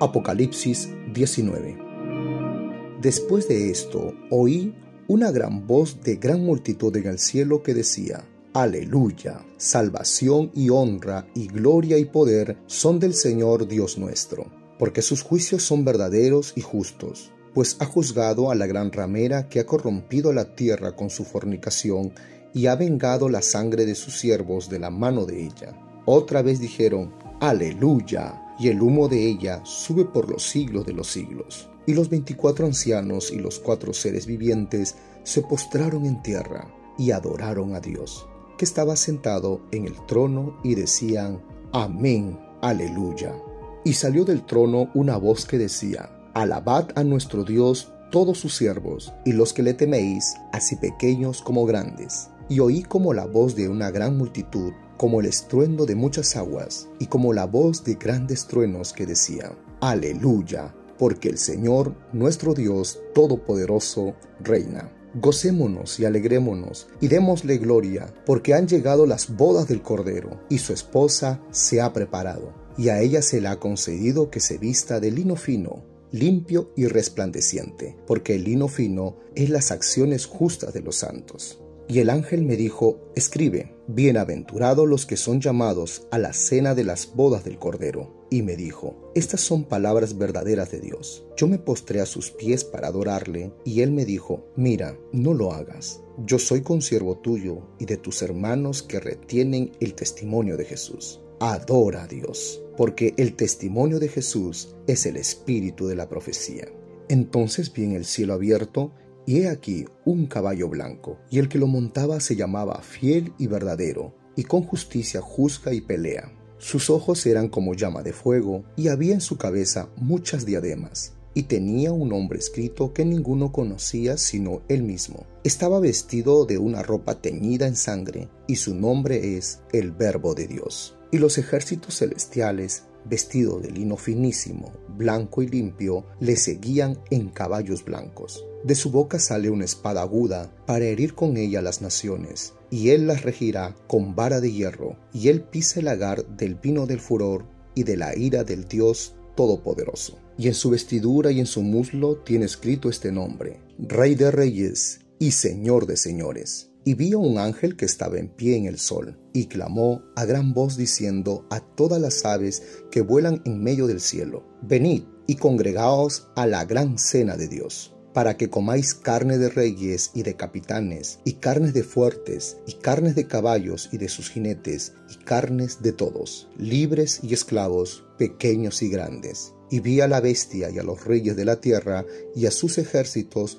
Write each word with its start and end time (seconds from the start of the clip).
Apocalipsis 0.00 0.88
19 1.12 1.78
Después 3.00 3.46
de 3.46 3.70
esto 3.70 4.12
oí 4.28 4.74
una 5.06 5.30
gran 5.30 5.68
voz 5.68 6.00
de 6.02 6.16
gran 6.16 6.44
multitud 6.44 6.96
en 6.96 7.06
el 7.06 7.20
cielo 7.20 7.62
que 7.62 7.74
decía, 7.74 8.24
Aleluya, 8.54 9.46
salvación 9.56 10.50
y 10.52 10.70
honra 10.70 11.28
y 11.34 11.46
gloria 11.46 11.96
y 11.96 12.06
poder 12.06 12.56
son 12.66 12.98
del 12.98 13.14
Señor 13.14 13.68
Dios 13.68 13.96
nuestro, 13.96 14.46
porque 14.80 15.00
sus 15.00 15.22
juicios 15.22 15.62
son 15.62 15.84
verdaderos 15.84 16.54
y 16.56 16.60
justos, 16.60 17.30
pues 17.54 17.76
ha 17.78 17.84
juzgado 17.84 18.50
a 18.50 18.56
la 18.56 18.66
gran 18.66 18.90
ramera 18.90 19.48
que 19.48 19.60
ha 19.60 19.66
corrompido 19.66 20.32
la 20.32 20.56
tierra 20.56 20.96
con 20.96 21.08
su 21.08 21.24
fornicación 21.24 22.12
y 22.52 22.66
ha 22.66 22.74
vengado 22.74 23.28
la 23.28 23.42
sangre 23.42 23.86
de 23.86 23.94
sus 23.94 24.18
siervos 24.18 24.68
de 24.68 24.80
la 24.80 24.90
mano 24.90 25.24
de 25.24 25.44
ella. 25.44 25.78
Otra 26.04 26.42
vez 26.42 26.58
dijeron, 26.58 27.14
Aleluya, 27.40 28.43
y 28.58 28.68
el 28.68 28.80
humo 28.82 29.08
de 29.08 29.26
ella 29.26 29.60
sube 29.64 30.04
por 30.04 30.30
los 30.30 30.42
siglos 30.42 30.86
de 30.86 30.92
los 30.92 31.08
siglos. 31.08 31.68
Y 31.86 31.94
los 31.94 32.08
veinticuatro 32.08 32.66
ancianos 32.66 33.30
y 33.30 33.38
los 33.38 33.58
cuatro 33.58 33.92
seres 33.92 34.26
vivientes 34.26 34.96
se 35.22 35.42
postraron 35.42 36.06
en 36.06 36.22
tierra 36.22 36.72
y 36.96 37.10
adoraron 37.10 37.74
a 37.74 37.80
Dios, 37.80 38.26
que 38.56 38.64
estaba 38.64 38.96
sentado 38.96 39.60
en 39.72 39.86
el 39.86 39.94
trono 40.06 40.58
y 40.62 40.74
decían, 40.74 41.42
Amén, 41.72 42.38
aleluya. 42.62 43.34
Y 43.84 43.94
salió 43.94 44.24
del 44.24 44.46
trono 44.46 44.90
una 44.94 45.16
voz 45.16 45.44
que 45.44 45.58
decía, 45.58 46.10
Alabad 46.34 46.88
a 46.94 47.04
nuestro 47.04 47.44
Dios 47.44 47.92
todos 48.10 48.38
sus 48.38 48.56
siervos, 48.56 49.12
y 49.24 49.32
los 49.32 49.52
que 49.52 49.62
le 49.62 49.74
teméis, 49.74 50.36
así 50.52 50.76
pequeños 50.76 51.42
como 51.42 51.66
grandes. 51.66 52.30
Y 52.48 52.60
oí 52.60 52.82
como 52.82 53.12
la 53.12 53.26
voz 53.26 53.56
de 53.56 53.68
una 53.68 53.90
gran 53.90 54.16
multitud, 54.16 54.72
como 55.04 55.20
el 55.20 55.26
estruendo 55.26 55.84
de 55.84 55.94
muchas 55.94 56.34
aguas, 56.34 56.88
y 56.98 57.08
como 57.08 57.34
la 57.34 57.44
voz 57.44 57.84
de 57.84 57.96
grandes 57.96 58.46
truenos 58.46 58.94
que 58.94 59.04
decía, 59.04 59.52
Aleluya, 59.82 60.74
porque 60.98 61.28
el 61.28 61.36
Señor, 61.36 61.94
nuestro 62.14 62.54
Dios 62.54 63.00
Todopoderoso, 63.12 64.14
reina. 64.40 64.90
Gocémonos 65.20 66.00
y 66.00 66.06
alegrémonos 66.06 66.88
y 67.02 67.08
démosle 67.08 67.58
gloria, 67.58 68.14
porque 68.24 68.54
han 68.54 68.66
llegado 68.66 69.04
las 69.04 69.36
bodas 69.36 69.68
del 69.68 69.82
Cordero, 69.82 70.40
y 70.48 70.56
su 70.56 70.72
esposa 70.72 71.42
se 71.50 71.82
ha 71.82 71.92
preparado, 71.92 72.54
y 72.78 72.88
a 72.88 73.02
ella 73.02 73.20
se 73.20 73.42
le 73.42 73.48
ha 73.48 73.60
concedido 73.60 74.30
que 74.30 74.40
se 74.40 74.56
vista 74.56 75.00
de 75.00 75.10
lino 75.10 75.36
fino, 75.36 75.84
limpio 76.12 76.72
y 76.76 76.86
resplandeciente, 76.86 77.94
porque 78.06 78.36
el 78.36 78.44
lino 78.44 78.68
fino 78.68 79.18
es 79.34 79.50
las 79.50 79.70
acciones 79.70 80.24
justas 80.24 80.72
de 80.72 80.80
los 80.80 80.96
santos. 80.96 81.60
Y 81.86 81.98
el 81.98 82.08
ángel 82.08 82.42
me 82.44 82.56
dijo, 82.56 83.12
escribe, 83.14 83.74
bienaventurados 83.88 84.88
los 84.88 85.04
que 85.04 85.18
son 85.18 85.40
llamados 85.40 86.06
a 86.10 86.18
la 86.18 86.32
cena 86.32 86.74
de 86.74 86.84
las 86.84 87.14
bodas 87.14 87.44
del 87.44 87.58
Cordero. 87.58 88.26
Y 88.30 88.42
me 88.42 88.56
dijo, 88.56 89.12
estas 89.14 89.42
son 89.42 89.64
palabras 89.64 90.16
verdaderas 90.16 90.70
de 90.70 90.80
Dios. 90.80 91.26
Yo 91.36 91.46
me 91.46 91.58
postré 91.58 92.00
a 92.00 92.06
sus 92.06 92.30
pies 92.30 92.64
para 92.64 92.88
adorarle, 92.88 93.52
y 93.64 93.82
él 93.82 93.92
me 93.92 94.06
dijo, 94.06 94.46
mira, 94.56 94.98
no 95.12 95.34
lo 95.34 95.52
hagas. 95.52 96.00
Yo 96.18 96.38
soy 96.38 96.62
consiervo 96.62 97.18
tuyo 97.18 97.58
y 97.78 97.84
de 97.84 97.96
tus 97.96 98.22
hermanos 98.22 98.82
que 98.82 99.00
retienen 99.00 99.72
el 99.80 99.94
testimonio 99.94 100.56
de 100.56 100.64
Jesús. 100.64 101.20
Adora 101.40 102.04
a 102.04 102.06
Dios, 102.06 102.62
porque 102.76 103.12
el 103.18 103.34
testimonio 103.34 103.98
de 103.98 104.08
Jesús 104.08 104.74
es 104.86 105.04
el 105.04 105.16
espíritu 105.16 105.86
de 105.86 105.96
la 105.96 106.08
profecía. 106.08 106.66
Entonces 107.08 107.72
vi 107.72 107.94
el 107.94 108.04
cielo 108.06 108.32
abierto, 108.32 108.92
y 109.26 109.40
he 109.40 109.48
aquí 109.48 109.84
un 110.04 110.26
caballo 110.26 110.68
blanco, 110.68 111.18
y 111.30 111.38
el 111.38 111.48
que 111.48 111.58
lo 111.58 111.66
montaba 111.66 112.20
se 112.20 112.36
llamaba 112.36 112.80
fiel 112.82 113.32
y 113.38 113.46
verdadero, 113.46 114.14
y 114.36 114.44
con 114.44 114.62
justicia 114.62 115.20
juzga 115.20 115.72
y 115.72 115.80
pelea. 115.80 116.32
Sus 116.58 116.90
ojos 116.90 117.26
eran 117.26 117.48
como 117.48 117.74
llama 117.74 118.02
de 118.02 118.12
fuego, 118.12 118.64
y 118.76 118.88
había 118.88 119.14
en 119.14 119.20
su 119.20 119.36
cabeza 119.36 119.88
muchas 119.96 120.46
diademas, 120.46 121.14
y 121.34 121.44
tenía 121.44 121.92
un 121.92 122.08
nombre 122.08 122.38
escrito 122.38 122.92
que 122.92 123.04
ninguno 123.04 123.52
conocía 123.52 124.16
sino 124.16 124.62
él 124.68 124.82
mismo. 124.82 125.26
Estaba 125.42 125.80
vestido 125.80 126.46
de 126.46 126.58
una 126.58 126.82
ropa 126.82 127.20
teñida 127.20 127.66
en 127.66 127.76
sangre, 127.76 128.28
y 128.46 128.56
su 128.56 128.74
nombre 128.74 129.36
es 129.36 129.60
el 129.72 129.92
Verbo 129.92 130.34
de 130.34 130.46
Dios. 130.46 130.96
Y 131.10 131.18
los 131.18 131.38
ejércitos 131.38 131.98
celestiales 131.98 132.84
vestidos 133.04 133.62
de 133.62 133.70
lino 133.70 133.96
finísimo, 133.96 134.72
blanco 134.96 135.42
y 135.42 135.48
limpio, 135.48 136.04
le 136.20 136.36
seguían 136.36 136.98
en 137.10 137.28
caballos 137.28 137.84
blancos. 137.84 138.44
De 138.64 138.74
su 138.74 138.90
boca 138.90 139.18
sale 139.18 139.50
una 139.50 139.64
espada 139.64 140.02
aguda 140.02 140.54
para 140.66 140.84
herir 140.84 141.14
con 141.14 141.36
ella 141.36 141.62
las 141.62 141.82
naciones, 141.82 142.54
y 142.70 142.90
él 142.90 143.06
las 143.06 143.22
regirá 143.22 143.74
con 143.86 144.14
vara 144.14 144.40
de 144.40 144.52
hierro, 144.52 144.96
y 145.12 145.28
él 145.28 145.42
pisa 145.42 145.80
el 145.80 145.86
lagar 145.86 146.26
del 146.36 146.54
vino 146.54 146.86
del 146.86 147.00
furor 147.00 147.46
y 147.74 147.82
de 147.82 147.96
la 147.96 148.16
ira 148.16 148.44
del 148.44 148.66
Dios 148.66 149.14
Todopoderoso. 149.36 150.18
Y 150.38 150.48
en 150.48 150.54
su 150.54 150.70
vestidura 150.70 151.30
y 151.30 151.40
en 151.40 151.46
su 151.46 151.62
muslo 151.62 152.18
tiene 152.18 152.44
escrito 152.44 152.88
este 152.88 153.12
nombre, 153.12 153.60
Rey 153.78 154.14
de 154.14 154.30
Reyes 154.30 155.00
y 155.18 155.32
Señor 155.32 155.86
de 155.86 155.96
Señores 155.96 156.73
y 156.84 156.94
vio 156.94 157.18
un 157.18 157.38
ángel 157.38 157.76
que 157.76 157.84
estaba 157.84 158.18
en 158.18 158.28
pie 158.28 158.56
en 158.56 158.66
el 158.66 158.78
sol, 158.78 159.18
y 159.32 159.46
clamó 159.46 160.02
a 160.16 160.24
gran 160.24 160.52
voz 160.52 160.76
diciendo 160.76 161.46
a 161.50 161.60
todas 161.60 162.00
las 162.00 162.24
aves 162.24 162.62
que 162.90 163.00
vuelan 163.00 163.42
en 163.44 163.62
medio 163.62 163.86
del 163.86 164.00
cielo, 164.00 164.44
Venid 164.62 165.04
y 165.26 165.36
congregaos 165.36 166.28
a 166.36 166.46
la 166.46 166.64
gran 166.64 166.98
cena 166.98 167.36
de 167.36 167.48
Dios, 167.48 167.94
para 168.12 168.36
que 168.36 168.48
comáis 168.48 168.94
carne 168.94 169.38
de 169.38 169.48
reyes 169.48 170.12
y 170.14 170.22
de 170.22 170.36
capitanes, 170.36 171.18
y 171.24 171.34
carnes 171.34 171.74
de 171.74 171.82
fuertes, 171.82 172.58
y 172.66 172.74
carnes 172.74 173.14
de 173.16 173.26
caballos 173.26 173.88
y 173.92 173.98
de 173.98 174.08
sus 174.08 174.30
jinetes, 174.30 174.92
y 175.10 175.16
carnes 175.24 175.82
de 175.82 175.92
todos, 175.92 176.48
libres 176.56 177.20
y 177.22 177.34
esclavos, 177.34 178.04
pequeños 178.16 178.82
y 178.82 178.88
grandes. 178.88 179.52
Y 179.70 179.80
vi 179.80 180.00
a 180.00 180.06
la 180.06 180.20
bestia 180.20 180.70
y 180.70 180.78
a 180.78 180.84
los 180.84 181.04
reyes 181.04 181.36
de 181.36 181.44
la 181.44 181.60
tierra 181.60 182.04
y 182.36 182.46
a 182.46 182.52
sus 182.52 182.78
ejércitos 182.78 183.58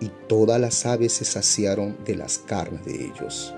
y 0.00 0.10
todas 0.28 0.60
las 0.60 0.86
aves 0.86 1.14
se 1.14 1.24
saciaron 1.24 1.96
de 2.04 2.16
las 2.16 2.38
carnes 2.38 2.84
de 2.84 3.06
ellos. 3.06 3.54